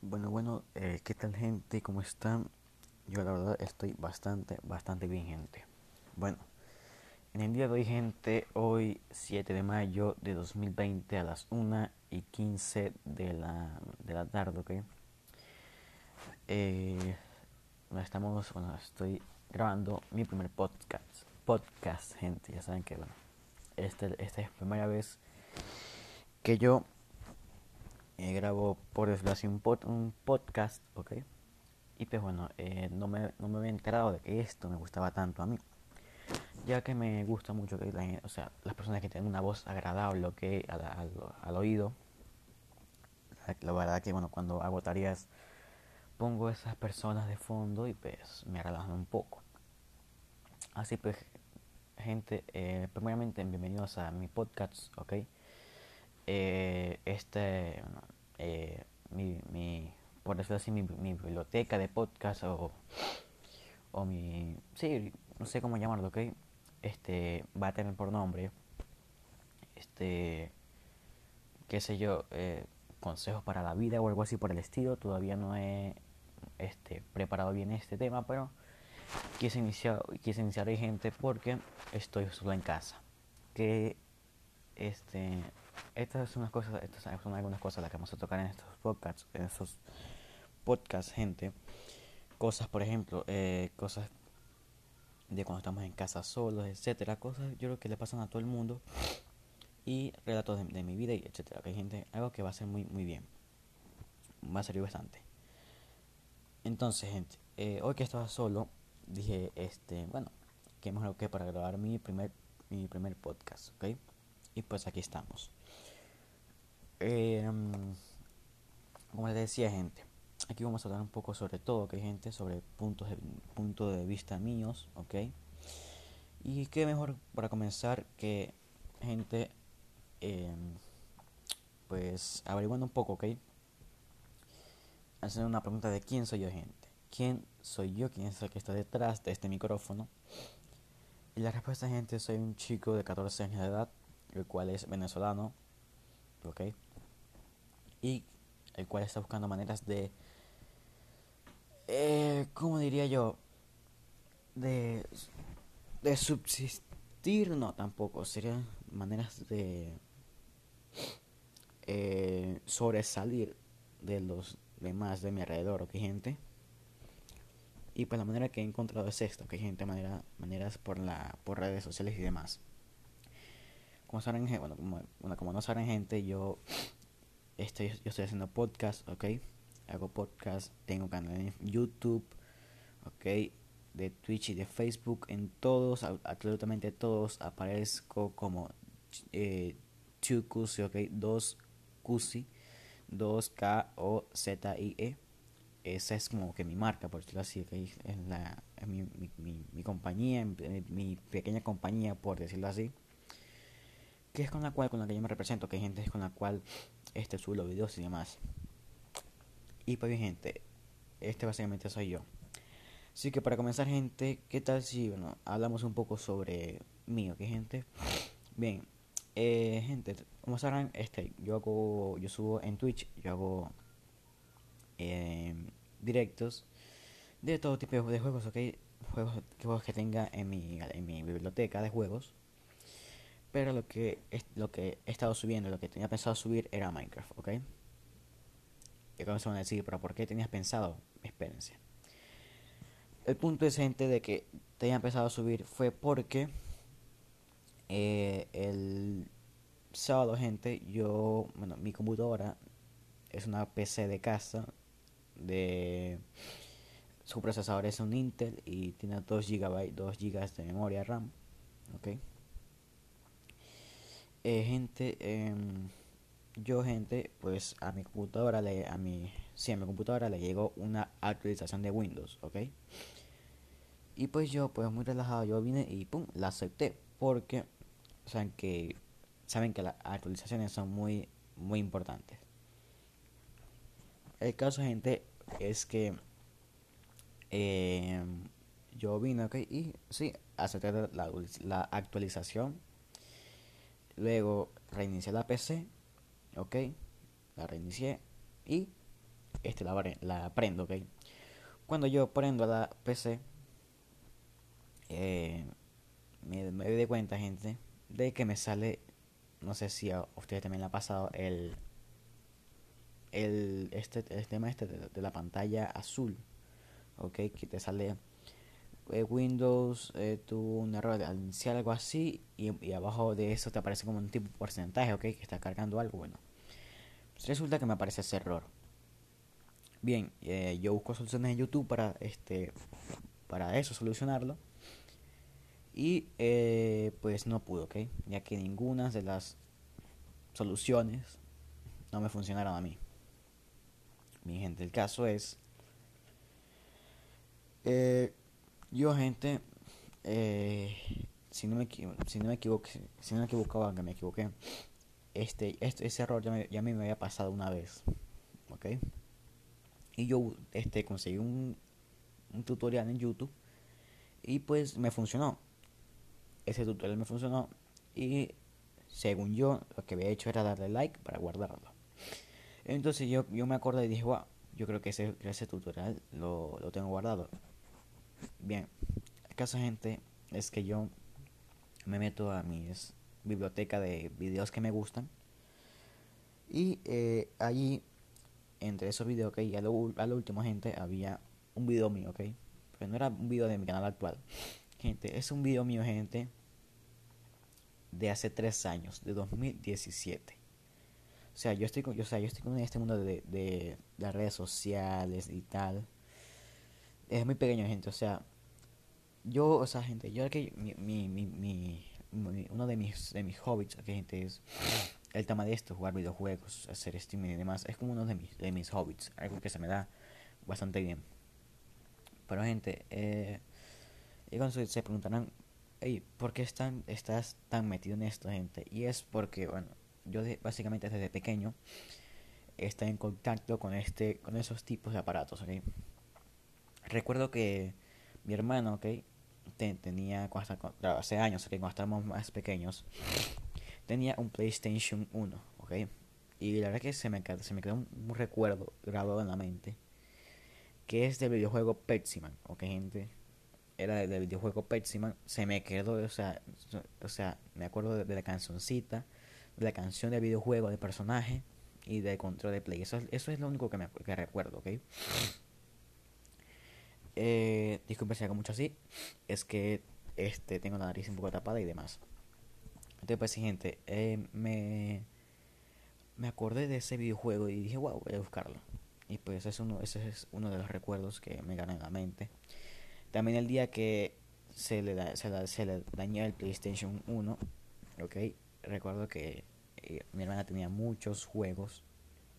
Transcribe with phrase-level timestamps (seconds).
[0.00, 1.82] Bueno, bueno, eh, ¿qué tal gente?
[1.82, 2.48] ¿Cómo están?
[3.08, 5.64] Yo la verdad estoy bastante, bastante bien gente.
[6.14, 6.38] Bueno,
[7.34, 11.88] en el día de hoy gente, hoy 7 de mayo de 2020 a las 1
[12.10, 14.70] y 15 de la, de la tarde, ¿ok?
[16.46, 17.16] Eh,
[18.00, 19.20] estamos, bueno, estoy
[19.50, 23.12] grabando mi primer podcast, podcast gente, ya saben que, bueno,
[23.76, 25.18] este, esta es la primera vez
[26.44, 26.84] que yo
[28.18, 31.12] eh, grabo por desgracia un, un podcast, ¿ok?
[31.98, 35.12] Y pues bueno, eh, no, me, no me había enterado de que esto me gustaba
[35.12, 35.56] tanto a mí.
[36.66, 39.66] Ya que me gusta mucho que la, o sea, las personas que tienen una voz
[39.66, 40.42] agradable ¿ok?
[40.68, 41.10] al, al,
[41.42, 41.92] al oído.
[43.60, 45.26] La, verdad que bueno, cuando hago tareas
[46.18, 49.42] pongo esas personas de fondo y pues me relajan un poco.
[50.74, 51.16] Así pues,
[51.96, 55.14] gente, eh, primeramente bienvenidos a mi podcast, ¿ok?
[56.26, 57.82] este,
[58.38, 59.92] eh, mi, mi,
[60.22, 62.72] por decirlo así, mi, mi, biblioteca de podcast o,
[63.92, 66.18] o mi, sí, no sé cómo llamarlo, ¿ok?
[66.82, 68.50] Este, va a tener por nombre,
[69.74, 70.52] este,
[71.68, 72.64] qué sé yo, eh,
[73.00, 74.96] consejos para la vida o algo así por el estilo.
[74.96, 75.94] Todavía no he
[76.58, 78.50] este, preparado bien este tema, pero
[79.38, 81.58] quise iniciar, quise iniciar gente porque
[81.92, 83.00] estoy solo en casa.
[83.54, 83.96] Que
[84.76, 85.42] este
[85.94, 88.66] estas son unas cosas, estas son algunas cosas las que vamos a tocar en estos
[88.82, 89.76] podcasts, en estos
[90.64, 91.52] podcasts, gente.
[92.38, 94.08] Cosas, por ejemplo, eh, cosas
[95.28, 98.38] de cuando estamos en casa solos, etcétera, cosas yo creo que le pasan a todo
[98.38, 98.80] el mundo
[99.84, 101.60] y relatos de, mi vida y etcétera.
[101.62, 103.24] Que gente, algo que va a ser muy muy bien,
[104.44, 105.20] va a servir bastante.
[106.64, 108.68] Entonces, gente, eh, hoy que estaba solo,
[109.06, 110.30] dije, este, bueno,
[110.80, 112.30] qué mejor que para grabar mi primer
[112.70, 113.96] mi primer podcast, ¿ok?
[114.54, 115.50] Y pues aquí estamos.
[117.00, 117.48] Eh,
[119.10, 120.04] como les decía, gente,
[120.48, 123.16] aquí vamos a hablar un poco sobre todo, que gente, sobre puntos de,
[123.54, 125.14] punto de vista míos, ok.
[126.44, 128.54] Y qué mejor para comenzar que,
[129.00, 129.50] gente,
[130.20, 130.54] eh,
[131.88, 133.24] pues averiguando un poco, ok.
[135.20, 136.88] Hacer una pregunta de quién soy yo, gente.
[137.10, 138.10] ¿Quién soy yo?
[138.10, 140.08] ¿Quién es el que está detrás de este micrófono?
[141.34, 143.88] Y la respuesta, gente, soy un chico de 14 años de edad,
[144.32, 145.52] el cual es venezolano,
[146.44, 146.60] ok
[148.02, 148.24] y
[148.74, 150.10] el cual está buscando maneras de,
[151.88, 153.36] eh, ¿cómo diría yo?
[154.54, 155.04] De,
[156.02, 159.98] de subsistir, no tampoco, serían maneras de
[161.86, 163.56] eh, sobresalir
[164.02, 166.36] de los demás de mi alrededor, ¿ok gente?
[167.94, 171.36] Y pues la manera que he encontrado es esto, que gente, manera, maneras por la
[171.42, 172.60] por redes sociales y demás.
[174.06, 176.58] Como saben, bueno, como, bueno, como no saben gente, yo
[177.58, 179.24] estoy, yo estoy haciendo podcast, ¿ok?
[179.88, 182.24] Hago podcast, tengo canal en YouTube,
[183.04, 183.52] ¿ok?
[183.94, 188.70] De Twitch y de Facebook, en todos, absolutamente todos, aparezco como
[189.32, 189.76] eh,
[190.26, 190.96] 2 ¿ok?
[191.10, 191.58] 2
[192.02, 192.46] Cusi,
[193.08, 195.16] 2 K O Z I E.
[195.82, 197.92] Esa es como que mi marca, por decirlo así, ¿okay?
[198.04, 199.04] es, la, es mi,
[199.36, 202.92] mi, mi, compañía, mi, mi pequeña compañía, por decirlo así
[204.38, 206.20] que es con la cual con la que yo me represento, que hay gente con
[206.20, 206.62] la cual
[207.14, 208.38] este subo los videos y demás.
[209.86, 210.60] Y pues bien gente,
[211.20, 212.20] este básicamente soy yo.
[213.12, 217.38] Así que para comenzar gente, ¿qué tal si bueno, hablamos un poco sobre mí, ok
[217.38, 217.84] gente?
[218.56, 218.86] Bien,
[219.34, 223.72] eh, gente, como sabrán, este, yo hago, yo subo en Twitch, yo hago
[224.98, 225.54] eh,
[226.00, 226.64] directos
[227.42, 228.56] de todo tipo de juegos, ok,
[229.12, 232.34] juegos, juegos que tenga en mi, en mi biblioteca de juegos
[233.52, 234.18] pero lo que,
[234.54, 237.48] lo que he estado subiendo, lo que tenía pensado subir era Minecraft, ¿ok?
[239.18, 240.96] Y acá se van a decir, pero ¿por qué tenías pensado?
[241.22, 241.74] Espérense.
[243.24, 244.46] El punto es, gente, de que
[244.78, 246.48] tenía pensado subir fue porque
[247.88, 249.28] eh, el
[249.92, 252.56] sábado, gente, yo, bueno, mi computadora
[253.30, 254.72] es una PC de casa
[255.34, 256.18] de
[257.24, 261.30] su procesador es un Intel y tiene 2 GB 2 GB de memoria RAM,
[261.94, 262.18] ¿ok?
[264.50, 265.90] Eh, gente, em,
[266.56, 270.72] yo gente, pues a mi computadora le, a mi, sí, a mi computadora le llegó
[270.76, 272.56] una actualización de Windows, ¿ok?
[274.16, 277.66] Y pues yo, pues muy relajado, yo vine y pum, la acepté, porque
[278.24, 278.96] saben que,
[279.44, 281.28] saben que las actualizaciones son muy,
[281.58, 282.38] muy importantes.
[284.40, 285.24] El caso, gente,
[285.60, 286.14] es que
[287.50, 288.24] eh,
[288.96, 291.30] yo vine, ok, y sí, acepté la,
[291.60, 292.87] la actualización
[294.18, 295.86] Luego reinicié la PC,
[296.56, 296.76] ok,
[297.56, 298.20] la reinicié
[298.66, 298.88] y
[299.62, 300.92] este, la, la prendo, ¿ok?
[301.86, 303.40] Cuando yo prendo la PC,
[305.08, 305.64] eh,
[306.42, 307.76] me, me doy cuenta, gente,
[308.08, 308.98] de que me sale,
[309.60, 311.76] no sé si a ustedes también le ha pasado, el,
[313.32, 316.36] el, este, el tema este de, la pantalla azul,
[317.18, 318.16] ok, que te sale
[319.12, 323.78] eh, Windows, eh, tuvo un error al iniciar algo así, y, abajo de eso te
[323.78, 326.38] aparece como un tipo de porcentaje, ok, que está cargando algo, bueno.
[327.46, 328.64] Resulta que me aparece ese error.
[330.02, 332.72] Bien, eh, yo busco soluciones en YouTube para este
[333.48, 334.56] para eso solucionarlo
[335.98, 337.96] y eh, pues no pudo, ¿ok?
[338.26, 339.56] Ya que ninguna de las
[340.52, 341.38] soluciones
[342.12, 342.96] no me funcionaron a mí.
[344.44, 345.58] Mi gente, el caso es...
[347.84, 348.32] Eh,
[348.90, 349.60] yo, gente,
[350.24, 350.96] eh,
[351.50, 351.88] si no me
[352.26, 352.88] si no me equivoco,
[353.20, 354.50] si no me equivocaba, me equivoqué,
[355.34, 358.02] este, este ese error ya, me, ya me había pasado una vez,
[358.70, 358.86] ¿ok?
[360.16, 361.76] Y yo este conseguí un,
[362.52, 363.50] un tutorial en YouTube
[364.42, 365.58] y pues me funcionó
[366.68, 367.68] ese tutorial me funcionó
[368.14, 368.50] y
[369.08, 371.92] según yo lo que había hecho era darle like para guardarlo.
[372.84, 374.42] Entonces yo, yo me acordé y dije, wow,
[374.76, 377.48] yo creo que ese, ese tutorial lo, lo tengo guardado.
[378.60, 378.86] Bien,
[379.48, 380.20] el caso gente
[380.50, 381.08] es que yo
[382.06, 382.90] me meto a mi
[383.44, 385.28] biblioteca de videos que me gustan
[386.68, 388.02] y eh, allí
[388.80, 391.40] entre esos videos que a, lo, a último gente había
[391.74, 392.40] un video mío, ok,
[392.98, 394.36] pero no era un video de mi canal actual.
[394.98, 396.48] Gente, es un video mío, gente,
[398.10, 400.54] de hace tres años, de 2017.
[401.54, 404.34] O sea, yo estoy con, o sea, yo estoy con este mundo de, de, las
[404.34, 406.06] redes sociales y tal.
[407.28, 408.08] Es muy pequeño, gente.
[408.08, 408.42] O sea,
[409.44, 413.58] yo, o sea, gente, yo que mi, mi, mi, mi, uno de mis, de mis
[413.58, 414.62] hobbies, que gente, es
[415.32, 417.84] el tema de esto, jugar videojuegos, hacer streaming y demás.
[417.86, 420.08] Es como uno de mis, de mis hobbies, algo que se me da
[420.66, 421.22] bastante bien.
[422.46, 423.60] Pero, gente, eh,
[424.50, 425.50] y cuando se preguntarán,
[426.00, 428.84] hey, ¿por qué están, estás tan metido en esto, gente?
[428.90, 429.88] Y es porque, bueno,
[430.24, 431.74] yo básicamente desde pequeño
[432.76, 435.70] estoy en contacto con este con esos tipos de aparatos, ¿ok?
[437.08, 437.94] Recuerdo que
[438.44, 439.06] mi hermano, ¿ok?
[439.76, 440.50] tenía,
[441.02, 441.70] hace años, ¿ok?
[441.70, 443.04] Cuando estábamos más pequeños,
[444.06, 445.92] tenía un PlayStation 1, ¿ok?
[446.58, 449.96] Y la verdad que se me, se me quedó un, recuerdo grabado en la mente,
[451.06, 453.30] que es del videojuego Petsiman, ¿ok, gente?
[453.98, 456.62] era del videojuego Pepsi se me quedó, o sea,
[457.20, 459.26] o sea, me acuerdo de, la cancioncita,
[459.76, 461.64] de la canción del videojuego, del personaje
[462.06, 463.02] y del control de play.
[463.02, 464.86] Eso, eso es lo único que me que recuerdo, ¿ok?
[467.40, 468.96] Eh, disculpe si hago mucho así,
[469.46, 470.02] es que
[470.36, 472.18] este tengo la nariz un poco tapada y demás.
[473.20, 475.22] Entonces, pues, gente, eh, me,
[476.36, 478.80] me acordé de ese videojuego y dije, wow, voy a buscarlo.
[479.28, 482.10] Y pues es uno, ese es uno de los recuerdos que me ganan en la
[482.10, 482.50] mente.
[483.30, 484.34] También el día que
[484.74, 487.56] se le, da, se, se le dañó el PlayStation 1,
[488.20, 488.36] ok,
[488.82, 489.62] recuerdo que
[489.98, 492.02] eh, mi hermana tenía muchos juegos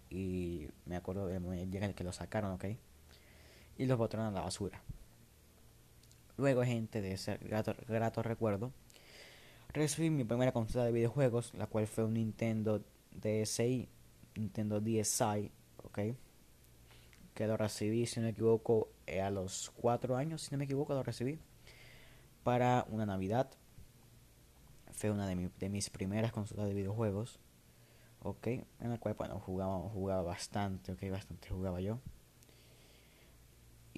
[0.10, 2.66] y me acuerdo del en el que lo sacaron, ok,
[3.80, 4.84] y los botaron a la basura.
[6.38, 8.72] Luego, gente, de ese grato, recuerdo,
[9.74, 13.90] recibí mi primera consola de videojuegos, la cual fue un Nintendo DSi,
[14.36, 15.52] Nintendo DSi,
[15.84, 16.00] ok
[17.40, 20.66] que lo recibí, si no me equivoco, eh, a los cuatro años, si no me
[20.66, 21.40] equivoco, lo recibí
[22.44, 23.50] para una Navidad.
[24.92, 27.40] Fue una de, de mis primeras consolas de videojuegos,
[28.24, 32.00] ok, en la cual, bueno, jugaba, jugaba bastante, ok, bastante jugaba yo.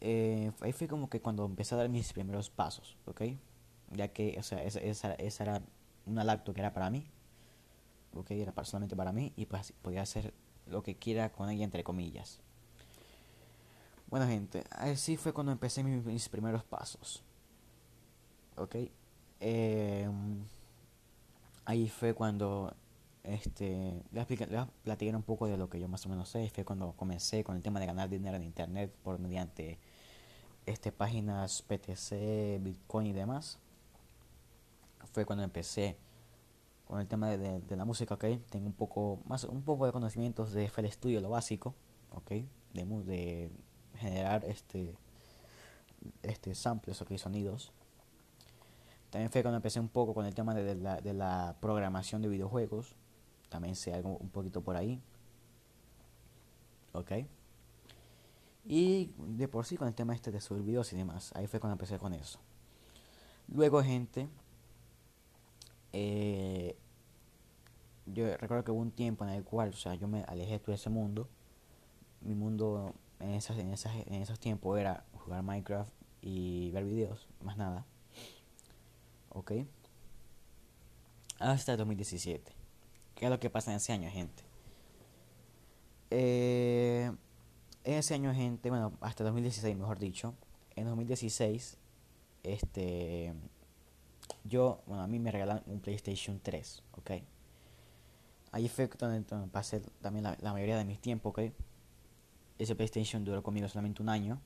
[0.00, 3.22] Eh, ahí fue como que cuando empecé a dar mis primeros pasos, ¿ok?
[3.92, 5.62] Ya que, o sea, esa, esa, esa era
[6.06, 7.06] una laptop que era para mí,
[8.14, 8.30] ¿ok?
[8.32, 10.32] Era personalmente para mí y pues podía hacer
[10.66, 12.40] lo que quiera con ella, entre comillas.
[14.10, 17.22] Bueno, gente, así fue cuando empecé mis, primeros pasos.
[18.56, 18.76] Ok.
[19.40, 20.44] Em,
[21.66, 22.74] ahí fue cuando
[23.22, 24.26] este les,
[24.82, 26.48] platiqué un poco de lo que yo más o menos sé.
[26.50, 29.78] Fue cuando comencé con el tema de ganar dinero en internet por mediante
[30.64, 33.58] este, páginas PTC, Bitcoin y demás.
[35.12, 35.96] Fue cuando empecé
[36.86, 38.24] con el tema de, la música, ok.
[38.48, 41.74] Tengo un poco más, un poco de conocimientos de FL Studio, lo básico,
[42.14, 42.30] ok.
[42.72, 43.50] De, de
[43.96, 44.96] generar este,
[46.22, 47.72] este samples, ok, sonidos.
[49.10, 52.28] También fue cuando empecé un poco con el tema de, la, de la programación de
[52.28, 52.94] videojuegos.
[53.48, 55.00] También sé algo un poquito por ahí.
[56.92, 57.12] Ok.
[58.66, 61.32] Y de por sí con el tema este de subir videos y demás.
[61.34, 62.38] Ahí fue cuando empecé con eso.
[63.48, 64.28] Luego, gente.
[65.94, 66.76] Eh,
[68.04, 70.58] yo recuerdo que hubo un tiempo en el cual, o sea, yo me alejé de
[70.58, 71.28] todo ese mundo.
[72.20, 77.26] Mi mundo en, esas, en, esas, en esos tiempos era jugar Minecraft y ver videos,
[77.42, 77.86] más nada.
[79.30, 79.52] Ok.
[81.38, 82.52] Hasta el 2017.
[83.14, 84.42] ¿Qué es lo que pasa en ese año, gente?
[86.10, 87.10] Eh,
[87.84, 90.34] en ese año, gente, bueno, hasta 2016, mejor dicho.
[90.76, 91.76] En 2016,
[92.42, 93.34] este.
[94.44, 97.10] Yo, bueno, a mí me regalan un PlayStation 3, ¿ok?
[98.52, 101.52] Ahí fue donde, pasé también la, la, mayoría de mis tiempos, ¿ok?
[102.58, 104.40] Ese PlayStation duró conmigo solamente un año.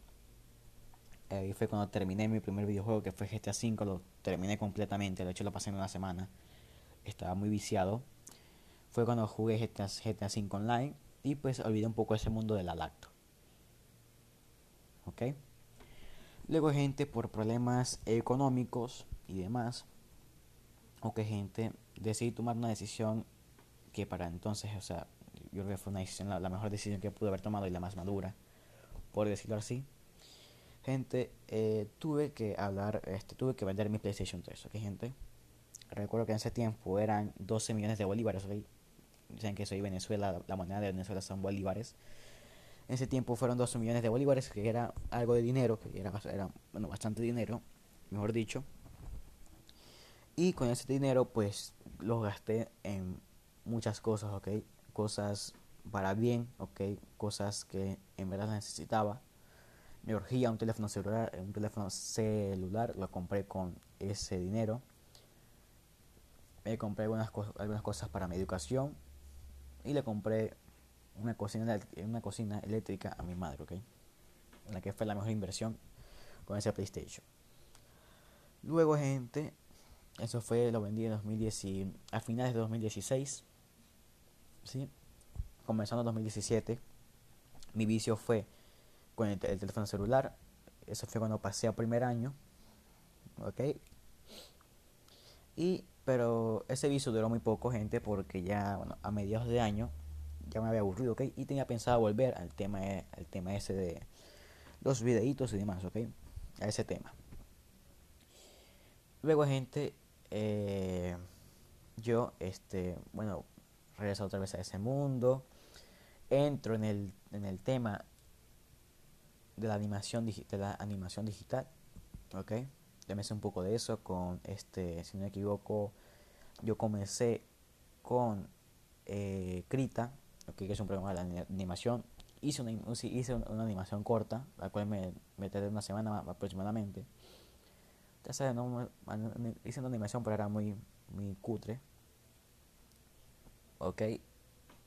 [1.30, 3.84] Ahí fue cuando terminé mi primer videojuego, que fue GTA V.
[3.86, 6.28] Lo terminé completamente, de hecho lo pasé en una semana.
[7.04, 8.02] Estaba muy viciado.
[8.90, 12.62] Fue cuando jugué GTA, GTA V Online y pues olvidé un poco ese mundo de
[12.62, 13.08] la lacto.
[15.06, 15.22] ¿Ok?
[16.48, 19.86] Luego gente por problemas económicos y demás.
[21.00, 23.24] O que gente decidí tomar una decisión
[23.92, 25.06] que para entonces, o sea,
[25.52, 27.80] yo creo que fue una decisión, la, mejor decisión que pude haber tomado y la
[27.80, 28.34] más madura,
[29.12, 29.84] por decirlo así.
[30.82, 35.14] Gente, eh, tuve que hablar, este, tuve que vender mi PlayStation 3, ¿ok, gente?
[35.90, 38.52] Recuerdo que en ese tiempo eran 12 millones de bolívares, ¿ok?
[39.28, 41.94] Dicen que soy Venezuela, la moneda de Venezuela son bolívares.
[42.88, 46.12] En ese tiempo fueron 12 millones de bolívares, que era algo de dinero, que era,
[46.24, 47.62] era bueno, bastante dinero,
[48.10, 48.64] mejor dicho.
[50.34, 53.20] Y con ese dinero, pues, lo gasté en
[53.64, 54.48] muchas cosas, ¿ok?
[54.92, 55.54] Cosas
[55.90, 56.80] para bien, ¿ok?
[57.16, 59.20] Cosas que en verdad necesitaba.
[60.04, 64.82] Me urgía un teléfono celular, un teléfono celular, lo compré con ese dinero.
[66.64, 68.94] Me compré algunas, algunas cosas para mi educación
[69.84, 70.54] y le compré
[71.16, 73.72] una cocina, una cocina eléctrica a mi madre, ¿ok?
[74.70, 75.76] La que fue la mejor inversión
[76.44, 77.24] con ese PlayStation.
[78.62, 79.52] Luego, gente,
[80.18, 83.44] eso fue, lo vendí en 2010 a finales de 2016.
[84.64, 84.88] ¿Sí?
[85.66, 86.78] Comenzando en 2017.
[87.74, 88.46] Mi vicio fue
[89.14, 90.36] con el, teléfono celular.
[90.86, 92.34] Eso fue cuando pasé a primer año.
[93.40, 93.60] ¿Ok?
[95.56, 99.90] Y, pero ese vicio duró muy poco, gente, porque ya, bueno, a mediados de año
[100.48, 101.22] ya me había aburrido, ¿ok?
[101.36, 104.02] Y tenía pensado volver al tema, al tema ese de
[104.82, 105.96] los videitos y demás, ¿ok?
[106.60, 107.14] A ese tema.
[109.22, 109.94] Luego, gente,
[110.30, 111.16] eh,
[111.96, 113.44] yo, este, bueno,
[114.02, 115.44] regreso otra vez a ese mundo.
[116.30, 118.04] Entro en el, en el tema
[119.56, 121.66] de la animación, de la animación digital,
[122.34, 122.52] ¿ok?
[123.08, 125.92] Ya me sé un poco de eso con, este, si no me equivoco,
[126.62, 127.42] yo comencé
[128.02, 128.48] con
[129.06, 130.12] eh, Krita,
[130.56, 132.04] que es un programa de animación.
[132.40, 137.04] Hice una, hice una animación corta, la cual me, me tardé una semana aproximadamente.
[138.24, 138.54] Ya sabes,
[139.64, 140.76] hice una animación, pero era muy,
[141.08, 141.80] muy cutre.
[143.82, 144.02] Ok.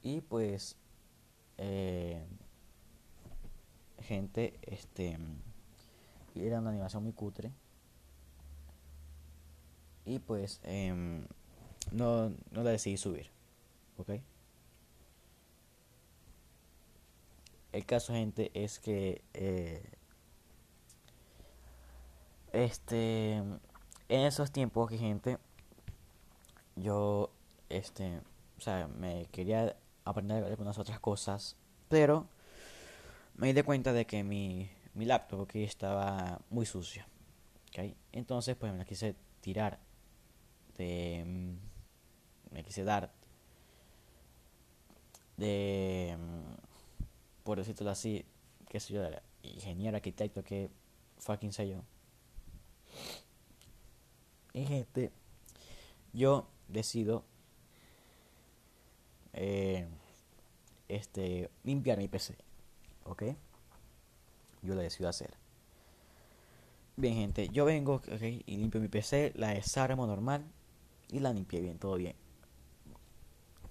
[0.04, 0.78] Y pues,
[1.58, 2.26] eh,
[4.00, 5.18] gente, este,
[6.34, 7.52] era una animación muy cutre.
[10.06, 11.28] Y pues, em,
[11.92, 13.32] no, no la decidí subir.
[13.98, 14.12] Ok.
[17.74, 19.84] El caso, gente, es que eh,
[22.54, 23.36] este
[24.08, 25.38] en esos tiempos, gente,
[26.78, 27.30] yo
[27.68, 28.22] este,
[28.58, 31.56] o sea, me quería aprender algunas otras cosas,
[31.90, 32.28] pero
[33.36, 37.04] me di cuenta de que mi, mi laptop aquí estaba muy sucio.
[37.70, 37.96] ¿okay?
[38.12, 39.80] Entonces, pues me la quise tirar
[40.78, 41.56] de
[42.52, 43.12] me quise dar
[45.38, 46.18] de
[47.46, 48.26] por decirlo así,
[48.68, 49.04] que soy yo,
[49.44, 50.72] ingeniero, arquitecto, que
[51.20, 51.84] fucking sé yo.
[54.52, 55.12] Y gente,
[56.12, 57.24] yo decido
[59.36, 59.86] eh,
[60.88, 62.36] este limpiar mi PC,
[63.04, 63.24] ¿ok?
[64.62, 65.32] Yo lo decido hacer.
[66.96, 70.46] Bien, gente, yo vengo okay, y limpio mi PC, la desarmo normal
[71.10, 72.16] y la limpié bien, todo bien.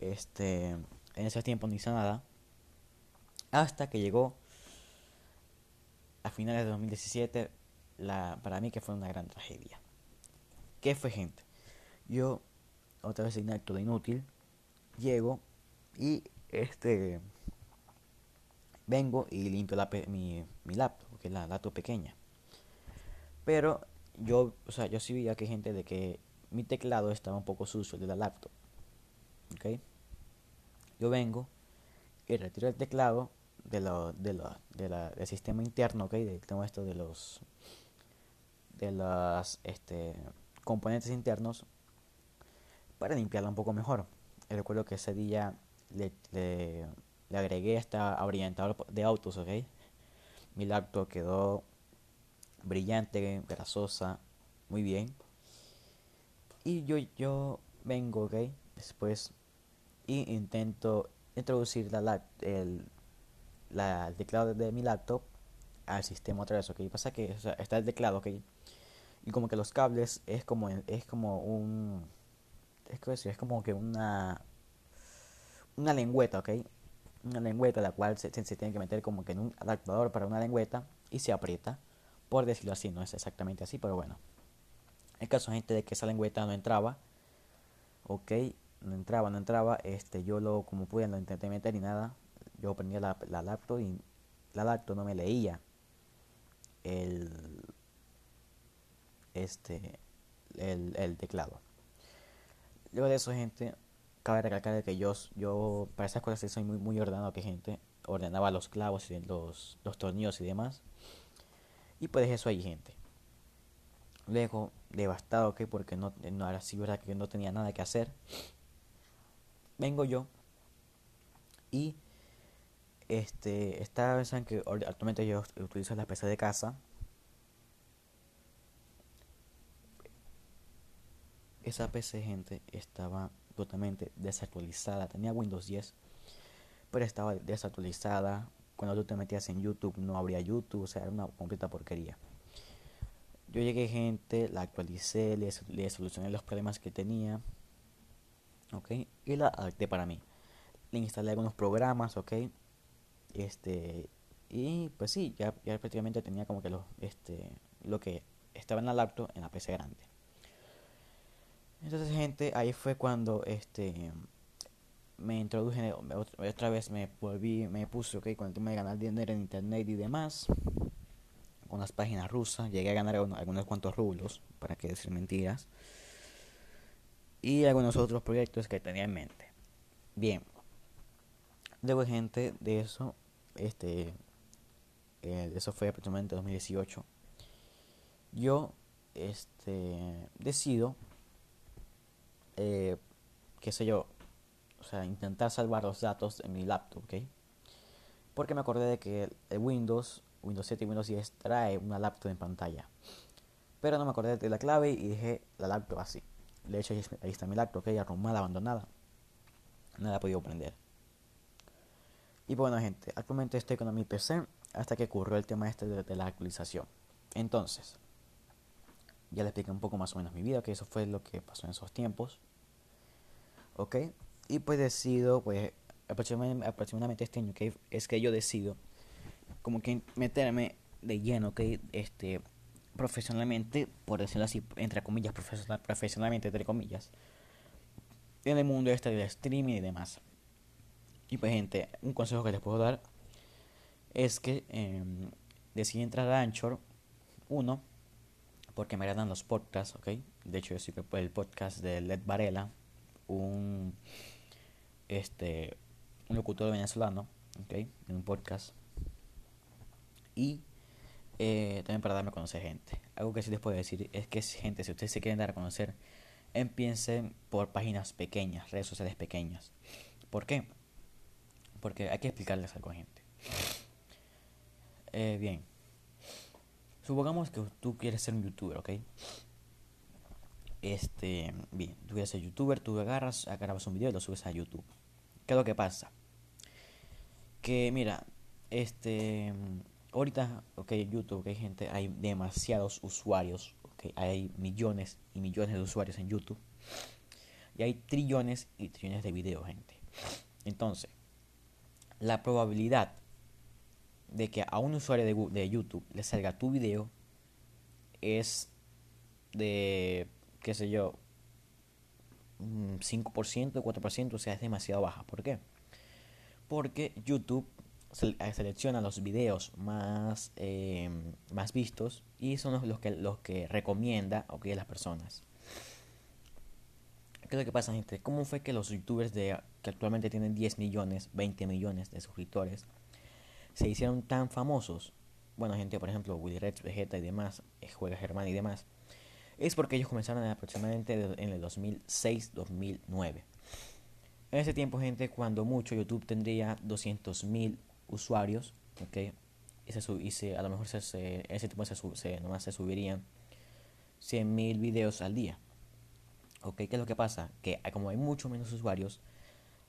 [0.01, 2.23] Este, en ese tiempo no hice nada
[3.51, 4.35] hasta que llegó
[6.25, 7.51] a finales de 2017,
[7.99, 9.81] la, para mí que fue una gran tragedia.
[10.81, 11.43] ¿Qué fue, gente?
[12.09, 12.43] Yo,
[13.01, 14.25] otra vez en acto de inútil,
[14.99, 15.41] llego
[15.99, 17.21] y este
[18.87, 19.79] vengo y limpio
[20.09, 22.15] mi, mi laptop, que es la laptop pequeña.
[23.45, 23.81] Pero
[24.19, 27.67] yo, o sea, yo sí veía que gente de que mi teclado estaba un poco
[27.67, 28.53] sucio de la laptop.
[29.53, 29.81] ¿Ok?
[30.99, 31.49] Yo vengo
[32.27, 33.31] y retiro el teclado
[33.65, 36.13] de lo, de lo, de la, del sistema interno, ¿ok?
[36.13, 37.41] De, tengo esto de los
[38.79, 40.15] de los este,
[40.65, 41.65] componentes internos
[42.99, 44.07] para limpiarla un poco mejor.
[44.49, 45.55] recuerdo que ese día
[45.95, 46.87] le, le,
[47.37, 49.49] agregué esta orientador de autos, ¿ok?
[50.55, 51.65] Mi laptop quedó
[52.63, 54.21] brillante, grasosa,
[54.69, 55.15] muy bien.
[56.65, 58.35] Y yo, yo vengo, ¿ok?
[58.77, 59.33] Después
[60.07, 62.85] y intento introducir la, el,
[63.71, 65.23] la, el teclado de mi laptop
[65.87, 66.81] al sistema otra vez, ¿ok?
[66.91, 68.29] Pasa que está el teclado, ¿ok?
[69.27, 72.07] Y como que los cables es como, es como un...
[72.89, 74.43] Es como que una...
[75.77, 76.51] Una lengüeta, ¿ok?
[77.25, 80.41] Una lengüeta la cual se, tiene que meter como que en un adaptador para una
[80.41, 81.79] lengüeta y se aprieta.
[82.29, 84.17] Por decirlo así, no es exactamente así, pero bueno.
[85.21, 86.99] El caso, gente, de que esa lengüeta no entraba.
[88.07, 88.33] Ok,
[88.83, 89.77] no entraba, no entraba.
[89.77, 92.15] Este, yo lo, como pude, lo intenté meter y nada.
[92.61, 94.01] Yo prendía la, la laptop y
[94.53, 95.61] la laptop no me leía
[96.85, 97.31] el,
[99.35, 99.99] este,
[100.57, 101.61] el, el teclado.
[102.93, 103.75] Luego de eso, gente,
[104.25, 107.79] cabe recalcar que yo, yo para esas cosas soy muy, muy ordenado que gente.
[108.07, 110.83] Ordenaba los clavos y los, los tornillos y demás.
[112.01, 112.95] Y pues eso ahí, gente.
[114.27, 118.11] Luego, devastado, que porque no, no era así, verdad que no tenía nada que hacer.
[119.77, 120.27] Vengo yo
[121.71, 121.95] y
[123.09, 126.75] este, esta vez que actualmente yo utilizo la PC de casa.
[131.63, 135.09] Esa PC, gente, estaba totalmente desactualizada.
[135.09, 135.95] Tenía Windows 10,
[136.91, 138.49] pero estaba desactualizada.
[138.77, 142.19] Cuando tú te metías en YouTube, no habría YouTube, o sea, era una completa porquería.
[143.49, 147.41] Yo llegué, gente, la actualicé, le, le solucioné los problemas que tenía.
[148.73, 148.91] Ok,
[149.25, 150.21] y la adapté para mí.
[150.91, 152.33] Le instalé algunos programas, ok
[153.35, 154.09] este,
[154.49, 157.51] y pues sí, ya, ya prácticamente tenía como que lo, este,
[157.83, 158.23] lo que
[158.55, 159.97] estaba en la laptop en la PC grande.
[161.85, 164.11] Entonces, gente, ahí fue cuando este
[165.19, 169.33] me introduje otra vez me volví, me puse ok con el tema de ganar dinero
[169.33, 170.47] en internet y demás.
[171.69, 175.69] Con las páginas rusas, llegué a ganar algunos, cuantos rublos, para que decir mentiras.
[177.43, 179.53] Y algunos otros proyectos que tenía en mente.
[180.17, 180.43] Bien.
[181.83, 183.15] Luego, gente, de eso
[183.55, 184.15] este,
[185.23, 187.05] eh, eso fue aproximadamente 2018,
[188.33, 188.73] yo
[189.15, 190.97] este, decido,
[192.57, 192.97] eh,
[193.61, 194.07] qué sé yo,
[194.81, 197.15] o sea, intentar salvar los datos en mi laptop, ¿ok?
[198.35, 202.37] Porque me acordé de que Windows, Windows 7 y Windows 10 trae una laptop en
[202.37, 202.89] pantalla.
[203.81, 206.23] Pero no me acordé de la clave y dejé la laptop así.
[206.65, 208.89] De hecho, ahí está mi laptop, ok, arrumada, abandonada.
[209.99, 210.75] Nada he podido prender.
[212.47, 216.17] Y bueno gente, actualmente estoy con mi PC hasta que ocurrió el tema este de,
[216.17, 216.87] la actualización.
[217.35, 217.97] Entonces,
[219.35, 221.41] ya le expliqué un poco más o menos mi vida, que eso fue lo que
[221.41, 222.41] pasó en esos tiempos.
[223.77, 223.97] ¿Ok?
[224.49, 225.73] Y pues decido, pues
[226.09, 228.77] aproximadamente, este año, que es que yo decido
[229.63, 231.61] como que meterme de lleno, ¿ok?
[231.93, 232.41] Este,
[232.97, 237.11] profesionalmente, por decirlo así, entre comillas, profesional, profesionalmente, entre comillas,
[238.45, 240.21] en el mundo este del streaming y demás.
[241.29, 243.03] Y pues gente, un consejo que les puedo dar
[244.13, 245.03] es que eh,
[245.75, 246.79] decidí entrar a Anchor,
[247.49, 247.81] uno,
[248.75, 250.09] porque me agradan los podcasts, ¿ok?
[250.45, 252.71] De hecho, yo soy el podcast de Led Varela,
[253.27, 253.95] un,
[255.09, 255.77] este,
[256.29, 257.29] un locutor venezolano,
[257.63, 257.73] ¿ok?
[258.09, 258.75] En un podcast.
[260.35, 260.61] Y
[261.39, 263.01] eh, también para darme a conocer gente.
[263.17, 265.55] Algo que sí les puedo decir es que, gente, si ustedes se quieren dar a
[265.55, 265.95] conocer,
[266.53, 269.73] empiecen por páginas pequeñas, redes sociales pequeñas.
[270.31, 270.67] ¿Por qué?
[271.85, 273.23] porque hay que explicarles algo a gente.
[275.13, 275.63] Eh, bien,
[277.05, 278.91] supongamos que tú quieres ser un youtuber, ¿ok?
[280.83, 284.51] Este, bien, tú quieres ser youtuber, tú agarras, agarras un video y lo subes a
[284.51, 284.85] YouTube.
[285.47, 286.11] ¿Qué es lo que pasa?
[287.63, 288.25] Que mira,
[288.71, 289.53] este,
[290.13, 296.19] ahorita, ok, YouTube, ok, gente, hay demasiados usuarios, ok, hay millones y millones de usuarios
[296.19, 296.59] en YouTube.
[297.77, 299.95] Y hay trillones y trillones de videos, gente.
[300.65, 301.11] Entonces,
[302.21, 303.15] la probabilidad
[304.35, 307.09] de que a un usuario de, de YouTube le salga tu video
[308.21, 308.69] es
[309.53, 310.27] de,
[310.61, 311.15] qué sé yo,
[312.59, 315.23] 5%, 4%, o sea, es demasiado baja.
[315.25, 315.59] ¿Por qué?
[316.69, 317.67] Porque YouTube
[318.23, 321.11] eh, selecciona los videos más, eh,
[321.53, 325.45] más vistos y son los, que, los que recomienda a las personas.
[327.43, 328.21] ¿Qué es lo que pasa, gente?
[328.21, 332.87] ¿Cómo fue que los youtubers de, que actualmente tienen 10 millones, 20 millones de suscriptores
[333.75, 335.13] se hicieron tan famosos?
[335.57, 338.87] Bueno, gente, por ejemplo, Willy Rex, Vegeta y demás, eh, Juega Germán y demás.
[339.59, 343.43] Es porque ellos comenzaron aproximadamente en el 2006-2009.
[344.51, 347.77] En ese tiempo, gente, cuando mucho YouTube tendría 200.000
[348.09, 349.35] usuarios, ¿ok?
[349.87, 353.23] Y, se, y a lo mejor se, en ese tiempo se, se, nomás se subirían
[354.21, 355.59] 100.000 videos al día.
[356.63, 356.77] ¿Ok?
[356.77, 357.51] ¿Qué es lo que pasa?
[357.61, 359.21] Que como hay mucho menos usuarios,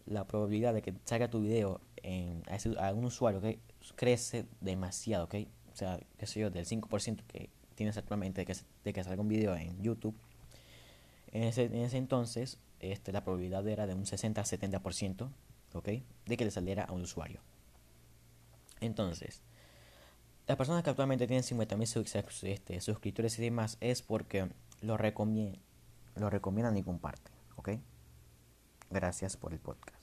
[0.06, 2.44] la probabilidad de que salga tu video en,
[2.80, 3.60] a, un usuario que
[3.94, 5.36] crece demasiado, ¿ok?
[5.74, 9.22] O sea, qué sé yo, del 5% que tienes actualmente de que, de que salga
[9.22, 10.16] un video en YouTube.
[11.32, 15.30] En ese, en ese entonces, este, la probabilidad era de un 60-70%,
[15.74, 15.90] ¿ok?
[16.26, 17.42] De que le saliera a un usuario.
[18.80, 19.42] Entonces,
[20.48, 24.50] las personas que actualmente tienen 50.000 este, suscriptores y demás es porque
[24.82, 25.62] lo, recomiendan,
[26.16, 27.70] lo recomiendan y comparten, ¿ok?
[28.92, 29.95] Gracias por el podcast.